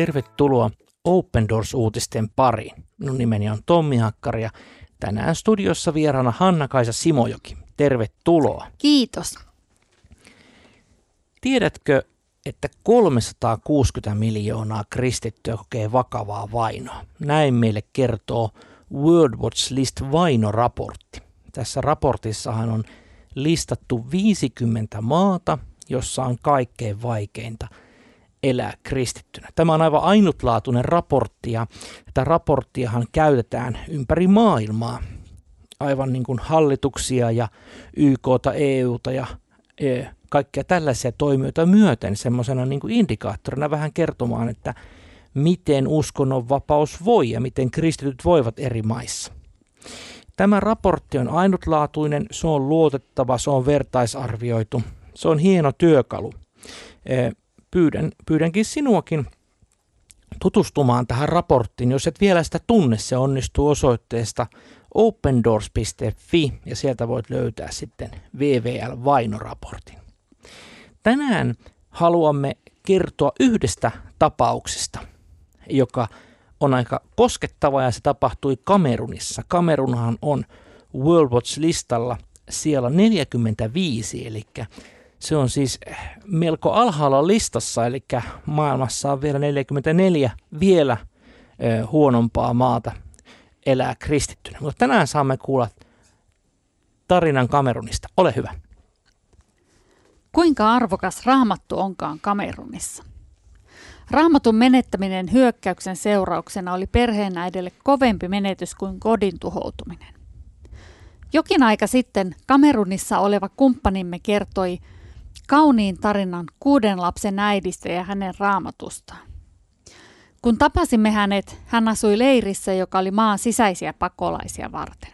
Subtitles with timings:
[0.00, 0.70] Tervetuloa
[1.04, 2.84] Open Doors-uutisten pariin.
[2.98, 4.50] Minun nimeni on Tommi Hakkari ja
[5.00, 7.56] tänään studiossa vieraana Hanna-Kaisa Simojoki.
[7.76, 8.66] Tervetuloa.
[8.78, 9.38] Kiitos.
[11.40, 12.02] Tiedätkö,
[12.46, 17.04] että 360 miljoonaa kristittyä kokee vakavaa vainoa?
[17.18, 18.50] Näin meille kertoo
[18.94, 21.22] World Watch List vainoraportti.
[21.52, 22.84] Tässä raportissahan on
[23.34, 27.68] listattu 50 maata, jossa on kaikkein vaikeinta
[28.42, 29.48] elää kristittynä.
[29.54, 31.66] Tämä on aivan ainutlaatuinen raportti ja
[32.04, 35.02] tätä raporttiahan käytetään ympäri maailmaa.
[35.80, 37.48] Aivan niin kuin hallituksia ja
[37.96, 39.26] YKta, EUta ja
[39.80, 44.74] e, kaikkia tällaisia toimijoita myöten semmoisena niin kuin indikaattorina vähän kertomaan, että
[45.34, 49.32] miten uskonnonvapaus voi ja miten kristityt voivat eri maissa.
[50.36, 54.82] Tämä raportti on ainutlaatuinen, se on luotettava, se on vertaisarvioitu,
[55.14, 56.32] se on hieno työkalu.
[57.70, 59.26] Pyydän, pyydänkin sinuakin
[60.40, 61.90] tutustumaan tähän raporttiin.
[61.90, 64.46] Jos et vielä sitä tunne, se onnistuu osoitteesta
[64.94, 69.98] opendoors.fi ja sieltä voit löytää sitten VVL-vainoraportin.
[71.02, 71.54] Tänään
[71.90, 74.98] haluamme kertoa yhdestä tapauksesta,
[75.70, 76.08] joka
[76.60, 79.42] on aika koskettava ja se tapahtui Kamerunissa.
[79.48, 80.44] Kamerunhan on
[80.94, 82.16] World Watch-listalla
[82.50, 84.42] siellä 45, eli
[85.20, 85.78] se on siis
[86.26, 88.04] melko alhaalla listassa, eli
[88.46, 90.96] maailmassa on vielä 44 vielä
[91.92, 92.92] huonompaa maata
[93.66, 94.58] elää kristittynä.
[94.60, 95.68] Mutta tänään saamme kuulla
[97.08, 98.08] tarinan Kamerunista.
[98.16, 98.54] Ole hyvä.
[100.32, 103.04] Kuinka arvokas raamattu onkaan Kamerunissa?
[104.10, 110.14] Raamatun menettäminen hyökkäyksen seurauksena oli perheenäidelle kovempi menetys kuin kodin tuhoutuminen.
[111.32, 114.78] Jokin aika sitten Kamerunissa oleva kumppanimme kertoi
[115.50, 119.20] kauniin tarinan kuuden lapsen äidistä ja hänen raamatustaan.
[120.42, 125.12] Kun tapasimme hänet, hän asui leirissä, joka oli maan sisäisiä pakolaisia varten.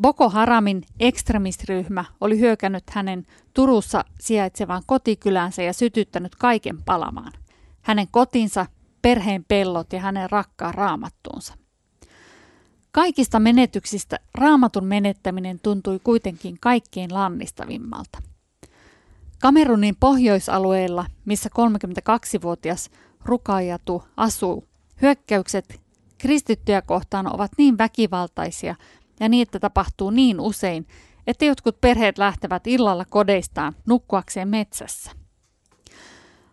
[0.00, 7.32] Boko Haramin ekstremistryhmä oli hyökännyt hänen Turussa sijaitsevaan kotikylänsä ja sytyttänyt kaiken palamaan.
[7.82, 8.66] Hänen kotinsa,
[9.02, 11.54] perheen pellot ja hänen rakkaan raamattuunsa.
[12.92, 18.18] Kaikista menetyksistä raamatun menettäminen tuntui kuitenkin kaikkein lannistavimmalta–
[19.44, 22.90] Kamerunin pohjoisalueella, missä 32-vuotias
[23.24, 24.68] Rukajatu asuu,
[25.02, 25.80] hyökkäykset
[26.18, 28.74] kristittyjä kohtaan ovat niin väkivaltaisia
[29.20, 30.86] ja niitä tapahtuu niin usein,
[31.26, 35.10] että jotkut perheet lähtevät illalla kodeistaan nukkuakseen metsässä.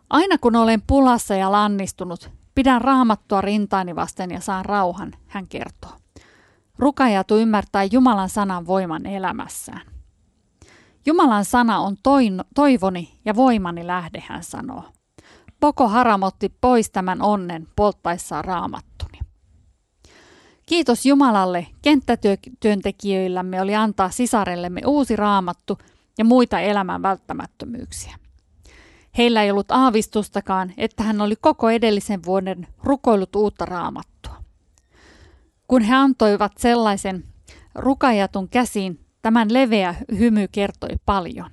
[0.09, 5.91] Aina kun olen pulassa ja lannistunut, pidän raamattua rintaani vasten ja saan rauhan, hän kertoo.
[6.77, 10.00] Rukajatu ymmärtää Jumalan sanan voiman elämässään.
[11.05, 14.83] Jumalan sana on toin, toivoni ja voimani lähde, hän sanoo.
[15.59, 19.19] Poko haramotti pois tämän onnen polttaessaan raamattuni.
[20.65, 25.77] Kiitos Jumalalle, kenttätyöntekijöillämme oli antaa sisarellemme uusi raamattu
[26.17, 28.17] ja muita elämän välttämättömyyksiä.
[29.17, 34.43] Heillä ei ollut aavistustakaan, että hän oli koko edellisen vuoden rukoillut uutta raamattua.
[35.67, 37.23] Kun he antoivat sellaisen
[37.75, 41.51] rukajatun käsiin, Tämän leveä hymy kertoi paljon.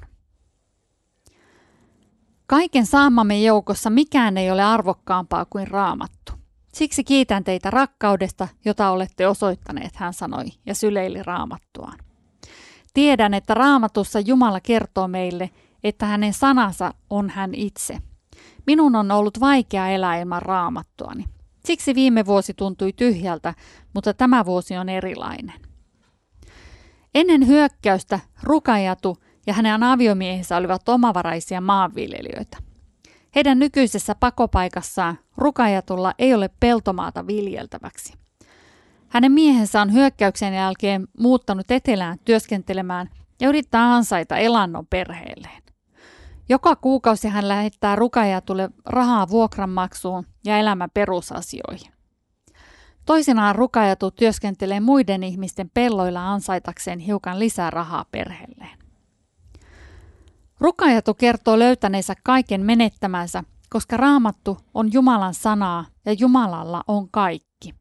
[2.46, 6.32] Kaiken saamamme joukossa mikään ei ole arvokkaampaa kuin raamattu.
[6.74, 11.98] Siksi kiitän teitä rakkaudesta, jota olette osoittaneet, hän sanoi ja syleili raamattuaan.
[12.94, 15.50] Tiedän, että raamatussa Jumala kertoo meille,
[15.84, 17.98] että hänen sanansa on hän itse.
[18.66, 21.24] Minun on ollut vaikea elää ilman raamattuani.
[21.64, 23.54] Siksi viime vuosi tuntui tyhjältä,
[23.94, 25.67] mutta tämä vuosi on erilainen.
[27.14, 32.58] Ennen hyökkäystä Rukajatu ja hänen aviomiehensä olivat omavaraisia maanviljelijöitä.
[33.34, 38.12] Heidän nykyisessä pakopaikassaan Rukajatulla ei ole peltomaata viljeltäväksi.
[39.08, 43.10] Hänen miehensä on hyökkäyksen jälkeen muuttanut etelään työskentelemään
[43.41, 45.62] ja yrittää ansaita elannon perheelleen.
[46.48, 51.97] Joka kuukausi hän lähettää Rukajatulle rahaa vuokranmaksuun ja elämän perusasioihin.
[53.09, 58.78] Toisinaan rukajatu työskentelee muiden ihmisten pelloilla ansaitakseen hiukan lisää rahaa perheelleen.
[60.60, 67.75] Rukajatu kertoo löytäneensä kaiken menettämänsä, koska raamattu on Jumalan sanaa ja Jumalalla on kaikki.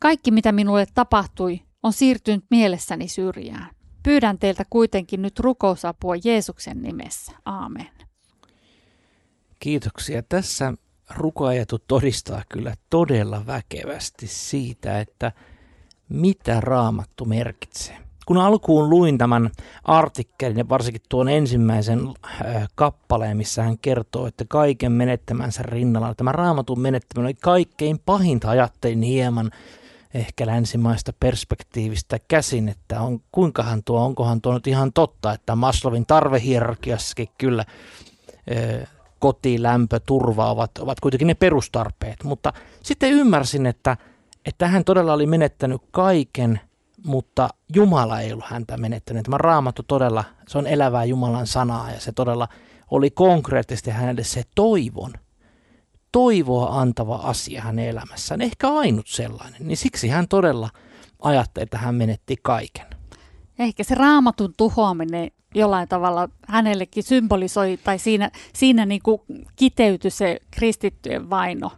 [0.00, 3.70] Kaikki, mitä minulle tapahtui, on siirtynyt mielessäni syrjään.
[4.02, 7.32] Pyydän teiltä kuitenkin nyt rukousapua Jeesuksen nimessä.
[7.44, 7.90] Aamen.
[9.58, 10.22] Kiitoksia.
[10.22, 10.74] Tässä
[11.16, 15.32] rukoajatu todistaa kyllä todella väkevästi siitä, että
[16.08, 17.96] mitä raamattu merkitsee.
[18.26, 19.50] kun alkuun luin tämän
[19.84, 26.32] artikkelin ja varsinkin tuon ensimmäisen äh, kappaleen, missä hän kertoo, että kaiken menettämänsä rinnalla, tämä
[26.32, 29.50] raamatun menettäminen oli kaikkein pahinta, ajattelin hieman
[30.14, 36.06] ehkä länsimaista perspektiivistä käsin, että on, kuinkahan tuo, onkohan tuo nyt ihan totta, että Maslowin
[36.06, 37.64] tarvehierarkiassakin kyllä
[38.52, 38.88] äh,
[39.24, 43.96] koti, lämpö, turva ovat, ovat kuitenkin ne perustarpeet, mutta sitten ymmärsin, että,
[44.46, 46.60] että hän todella oli menettänyt kaiken–
[47.06, 49.22] mutta Jumala ei ollut häntä menettänyt.
[49.22, 52.48] Tämä raamattu todella, se on elävää Jumalan sanaa ja se todella
[52.90, 55.12] oli konkreettisesti hänelle se toivon,
[56.12, 59.68] toivoa antava asia hänen elämässään, ehkä ainut sellainen.
[59.68, 60.70] Niin siksi hän todella
[61.22, 62.86] ajatteli, että hän menetti kaiken.
[63.58, 69.20] Ehkä se raamatun tuhoaminen jollain tavalla hänellekin symbolisoi, tai siinä, siinä niin kuin
[69.56, 71.72] kiteytyi se kristittyjen vaino,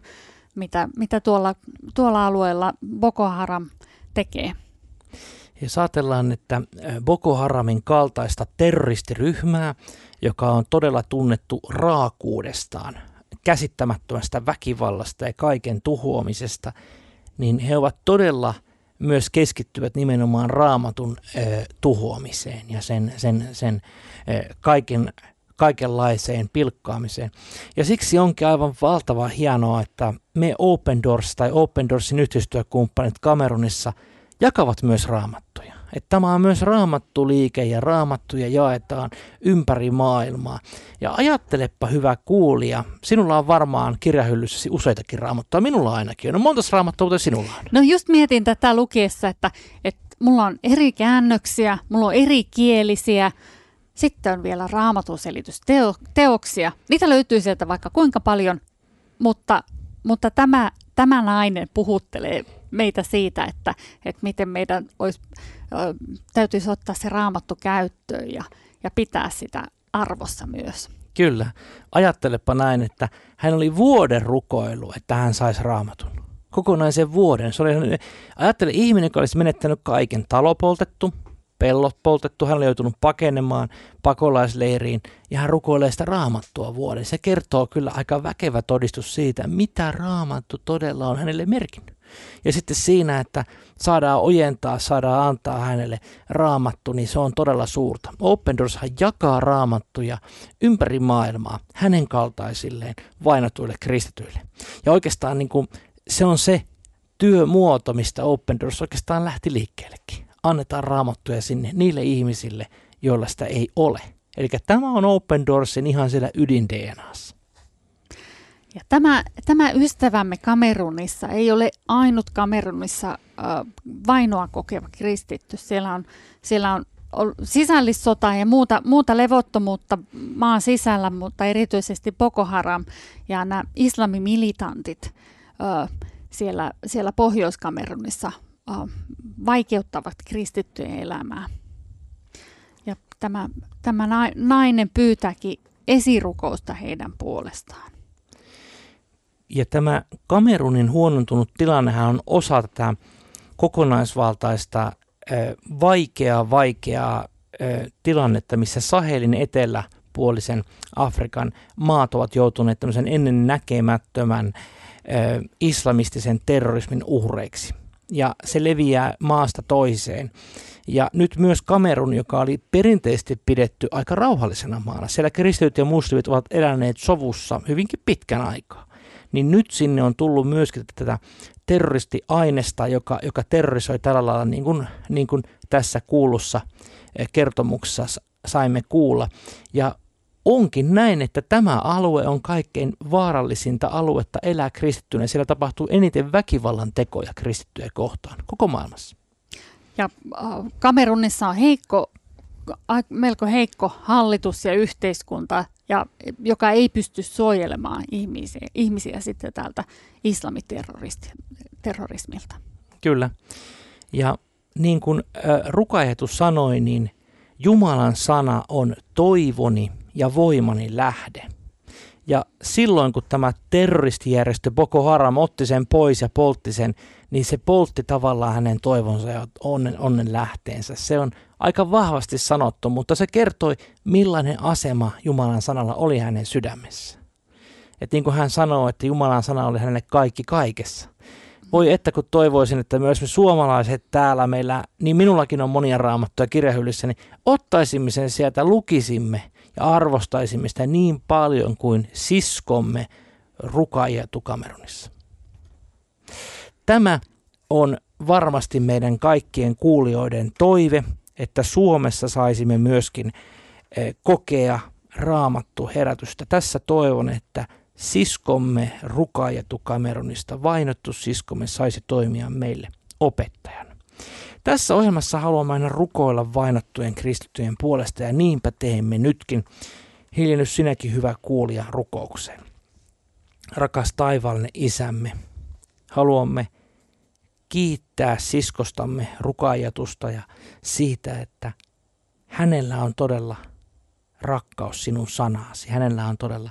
[0.54, 1.54] mitä, mitä tuolla,
[1.94, 3.70] tuolla alueella Boko Haram
[4.14, 4.52] tekee.
[5.60, 6.62] Ja saatellaan, että
[7.04, 9.74] Boko Haramin kaltaista terroristiryhmää,
[10.22, 12.98] joka on todella tunnettu raakuudestaan,
[13.44, 16.72] käsittämättömästä väkivallasta ja kaiken tuhoamisesta,
[17.38, 18.54] niin he ovat todella
[18.98, 23.82] myös keskittyvät nimenomaan raamatun ö, tuhoamiseen ja sen, sen, sen
[24.28, 25.12] ö, kaiken,
[25.56, 27.30] kaikenlaiseen pilkkaamiseen.
[27.76, 33.92] Ja siksi onkin aivan valtava hienoa, että me Open Doors tai Open Doorsin yhteistyökumppanit Kamerunissa–
[34.40, 35.75] jakavat myös raamattuja.
[35.92, 39.10] Että tämä on myös raamattuliike ja raamattuja jaetaan
[39.40, 40.58] ympäri maailmaa.
[41.00, 46.32] Ja ajattelepa hyvä kuulija, sinulla on varmaan kirjahyllyssäsi useitakin raamattuja, minulla ainakin.
[46.32, 47.64] No monta raamattua mutta sinulla on?
[47.72, 49.50] No just mietin tätä lukiessa, että,
[49.84, 53.32] että mulla on eri käännöksiä, mulla on eri kielisiä,
[53.94, 56.72] sitten on vielä raamatun selitysteoksia.
[56.88, 58.60] Niitä löytyy sieltä vaikka kuinka paljon,
[59.18, 59.62] mutta,
[60.06, 63.74] mutta tämä, tämä nainen puhuttelee meitä siitä, että,
[64.04, 65.20] että miten meidän olisi,
[66.34, 68.44] täytyisi ottaa se raamattu käyttöön ja,
[68.84, 70.88] ja pitää sitä arvossa myös.
[71.16, 71.46] Kyllä.
[71.92, 76.10] Ajattelepa näin, että hän oli vuoden rukoilu, että hän saisi raamatun.
[76.50, 77.52] Kokonaisen vuoden.
[77.52, 77.98] Se oli,
[78.36, 80.24] ajattele ihminen, joka olisi menettänyt kaiken.
[80.28, 81.14] Talo poltettu,
[81.58, 83.68] pellot poltettu, hän oli joutunut pakenemaan
[84.02, 87.04] pakolaisleiriin ja hän rukoilee sitä raamattua vuoden.
[87.04, 91.95] Se kertoo kyllä aika väkevä todistus siitä, mitä raamattu todella on hänelle merkinnyt.
[92.44, 93.44] Ja sitten siinä, että
[93.78, 98.10] saadaan ojentaa, saadaan antaa hänelle raamattu, niin se on todella suurta.
[98.20, 100.18] Open Doors jakaa raamattuja
[100.60, 102.94] ympäri maailmaa hänen kaltaisilleen
[103.24, 104.40] vainotuille kristityille.
[104.86, 105.68] Ja oikeastaan niin kuin,
[106.08, 106.62] se on se
[107.18, 110.26] työmuoto, mistä Open Doors oikeastaan lähti liikkeellekin.
[110.42, 112.66] Annetaan raamattuja sinne niille ihmisille,
[113.02, 114.00] joilla sitä ei ole.
[114.36, 117.36] Eli tämä on Open Doorsin ihan siellä ydin DNAssa.
[118.76, 123.72] Ja tämä, tämä ystävämme Kamerunissa ei ole ainut Kamerunissa äh,
[124.06, 125.56] vainoa kokeva kristitty.
[125.56, 126.04] Siellä on,
[126.42, 126.84] siellä on
[127.42, 129.98] sisällissota ja muuta, muuta levottomuutta
[130.34, 132.84] maan sisällä, mutta erityisesti Boko Haram
[133.28, 135.14] ja nämä islamimilitantit
[136.30, 138.32] siellä, siellä Pohjois-Kamerunissa
[139.46, 141.46] vaikeuttavat kristittyjen elämää.
[142.86, 143.48] Ja tämä,
[143.82, 147.95] tämä nainen pyytääkin esirukousta heidän puolestaan.
[149.48, 152.94] Ja tämä Kamerunin huonontunut tilannehan on osa tätä
[153.56, 154.92] kokonaisvaltaista
[155.80, 157.28] vaikeaa, vaikeaa
[158.02, 160.64] tilannetta, missä Sahelin eteläpuolisen
[160.96, 164.52] Afrikan maat ovat joutuneet tämmöisen ennen näkemättömän
[165.60, 167.74] islamistisen terrorismin uhreiksi.
[168.10, 170.30] Ja se leviää maasta toiseen.
[170.88, 175.08] Ja nyt myös Kamerun, joka oli perinteisesti pidetty aika rauhallisena maana.
[175.08, 178.86] Siellä kristityt ja muslimit ovat eläneet sovussa hyvinkin pitkän aikaa
[179.32, 181.18] niin nyt sinne on tullut myöskin tätä
[181.66, 186.60] terroristiainesta, joka, joka terrorisoi tällä lailla, niin kuin, niin kuin tässä kuulussa
[187.18, 189.28] eh, kertomuksessa saimme kuulla.
[189.72, 189.94] Ja
[190.44, 195.26] onkin näin, että tämä alue on kaikkein vaarallisinta aluetta elää kristittynä.
[195.26, 199.16] Siellä tapahtuu eniten väkivallan tekoja kristittyjä kohtaan koko maailmassa.
[199.98, 202.10] Ja äh, Kamerunissa on heikko,
[203.08, 206.06] melko heikko hallitus ja yhteiskunta ja
[206.38, 209.84] joka ei pysty suojelemaan ihmisiä, ihmisiä sitten tältä
[210.24, 212.56] islamiterrorismilta.
[213.00, 213.30] Kyllä.
[214.12, 214.38] Ja
[214.78, 215.22] niin kuin
[215.68, 217.10] rukajetus sanoi, niin
[217.58, 221.42] Jumalan sana on toivoni ja voimani lähde.
[222.26, 226.94] Ja silloin kun tämä terroristijärjestö Boko Haram otti sen pois ja poltti sen,
[227.30, 230.94] niin se poltti tavallaan hänen toivonsa ja onnen, onnen lähteensä.
[230.94, 237.18] Se on aika vahvasti sanottu, mutta se kertoi, millainen asema Jumalan sanalla oli hänen sydämessä.
[238.00, 241.08] Et niin kuin hän sanoo, että Jumalan sana oli hänelle kaikki kaikessa,
[241.72, 246.46] Voi että kun toivoisin, että myös me suomalaiset täällä meillä, niin minullakin on monia raamattuja
[246.46, 249.42] kirjahyllyssä, niin ottaisimme sen sieltä, lukisimme
[249.76, 253.06] ja arvostaisimme sitä niin paljon kuin siskomme
[253.58, 255.10] rukaajia Tukameronissa.
[256.86, 257.20] Tämä
[257.70, 257.96] on
[258.26, 261.04] varmasti meidän kaikkien kuulijoiden toive,
[261.38, 263.32] että Suomessa saisimme myöskin
[263.96, 264.80] eh, kokea
[265.16, 266.46] raamattu herätystä.
[266.48, 267.66] Tässä toivon, että
[267.96, 272.88] siskomme Ruka ja Tukameronista vainottu siskomme saisi toimia meille
[273.20, 273.96] opettajana.
[274.64, 279.64] Tässä ohjelmassa haluamme aina rukoilla vainottujen kristittyjen puolesta ja niinpä teemme nytkin.
[280.36, 282.60] Hiljennys sinäkin hyvä kuulija rukoukseen.
[283.76, 285.32] Rakas taivaallinen isämme,
[286.10, 286.66] haluamme
[287.68, 290.42] kiittää siskostamme rukaajatusta ja
[290.84, 291.72] siitä, että
[292.46, 293.56] hänellä on todella
[294.42, 295.88] rakkaus sinun sanaasi.
[295.88, 296.70] Hänellä on todella,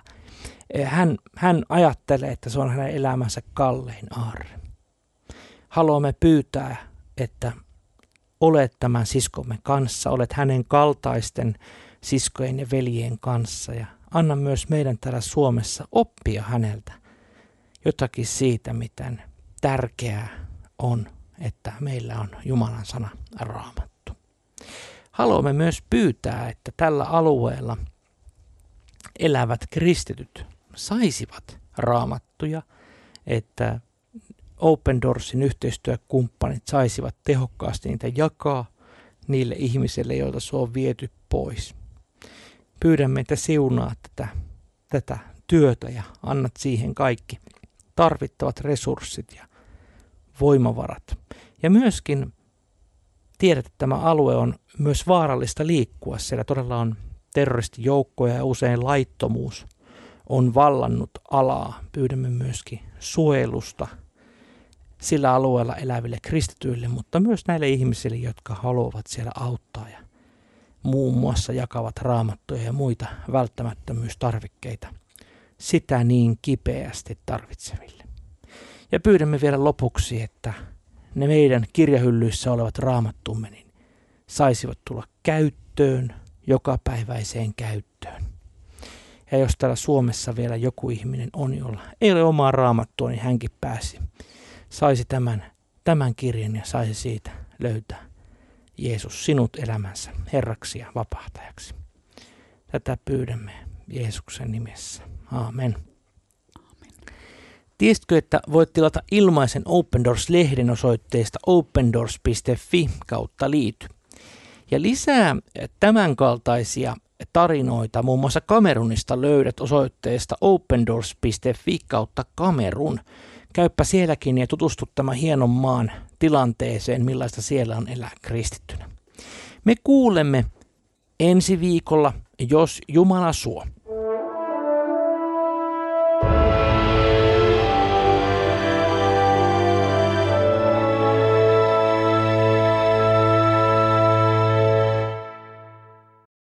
[0.74, 4.60] eh, hän, hän ajattelee, että se on hänen elämänsä kallein aarre.
[5.70, 6.76] Haluamme pyytää,
[7.18, 7.52] että
[8.42, 11.56] olet tämän siskomme kanssa, olet hänen kaltaisten
[12.02, 16.94] siskojen ja veljen kanssa ja anna myös meidän täällä Suomessa oppia häneltä
[17.86, 19.22] jotakin siitä, miten
[19.62, 20.45] tärkeää
[20.80, 21.08] on,
[21.40, 24.14] että meillä on Jumalan sana raamattu.
[25.12, 27.78] Haluamme myös pyytää, että tällä alueella
[29.20, 32.62] elävät kristityt saisivat raamattuja,
[33.28, 33.80] että
[34.58, 38.66] Open Doorsin yhteistyökumppanit saisivat tehokkaasti niitä jakaa
[39.28, 41.76] niille ihmisille, joilta se on viety pois.
[42.80, 44.28] Pyydämme, että siunaat tätä,
[44.90, 45.18] tätä
[45.48, 47.40] työtä ja annat siihen kaikki
[47.96, 49.48] tarvittavat resurssit ja
[50.42, 51.18] voimavarat.
[51.64, 52.34] Ja myöskin
[53.38, 56.18] tiedät, että tämä alue on myös vaarallista liikkua.
[56.18, 56.96] Siellä todella on
[57.34, 59.66] terroristijoukkoja ja usein laittomuus
[60.30, 61.80] on vallannut alaa.
[61.92, 63.88] Pyydämme myöskin suojelusta
[65.02, 69.98] sillä alueella eläville kristityille, mutta myös näille ihmisille, jotka haluavat siellä auttaa ja
[70.84, 74.88] muun muassa jakavat raamattuja ja muita välttämättömyystarvikkeita
[75.58, 78.05] sitä niin kipeästi tarvitseville.
[78.92, 80.54] Ja pyydämme vielä lopuksi, että
[81.16, 83.74] ne meidän kirjahyllyissä olevat raamattumme niin
[84.28, 86.14] saisivat tulla käyttöön,
[86.48, 88.24] jokapäiväiseen käyttöön.
[89.32, 93.52] Ja jos täällä Suomessa vielä joku ihminen on, jolla ei ole omaa raamattua, niin hänkin
[93.62, 94.00] pääsi,
[94.70, 95.46] saisi tämän,
[95.84, 98.06] tämän kirjan ja saisi siitä löytää
[98.78, 101.76] Jeesus sinut elämänsä Herraksi ja vapahtajaksi.
[102.68, 103.52] Tätä pyydämme
[103.88, 105.04] Jeesuksen nimessä.
[105.32, 105.76] Aamen.
[107.78, 113.88] Tiesitkö, että voit tilata ilmaisen Open Doors-lehden osoitteesta opendoors.fi kautta liity.
[114.72, 115.36] Ja lisää
[115.80, 116.96] tämänkaltaisia
[117.34, 123.00] tarinoita muun muassa Kamerunista löydät osoitteesta opendoors.fi kautta Kamerun.
[123.54, 128.90] Käyppä sielläkin ja tutustu tämän hienon maan tilanteeseen, millaista siellä on elää kristittynä.
[129.66, 130.46] Me kuulemme
[131.20, 132.14] ensi viikolla,
[132.50, 133.66] jos Jumala suo.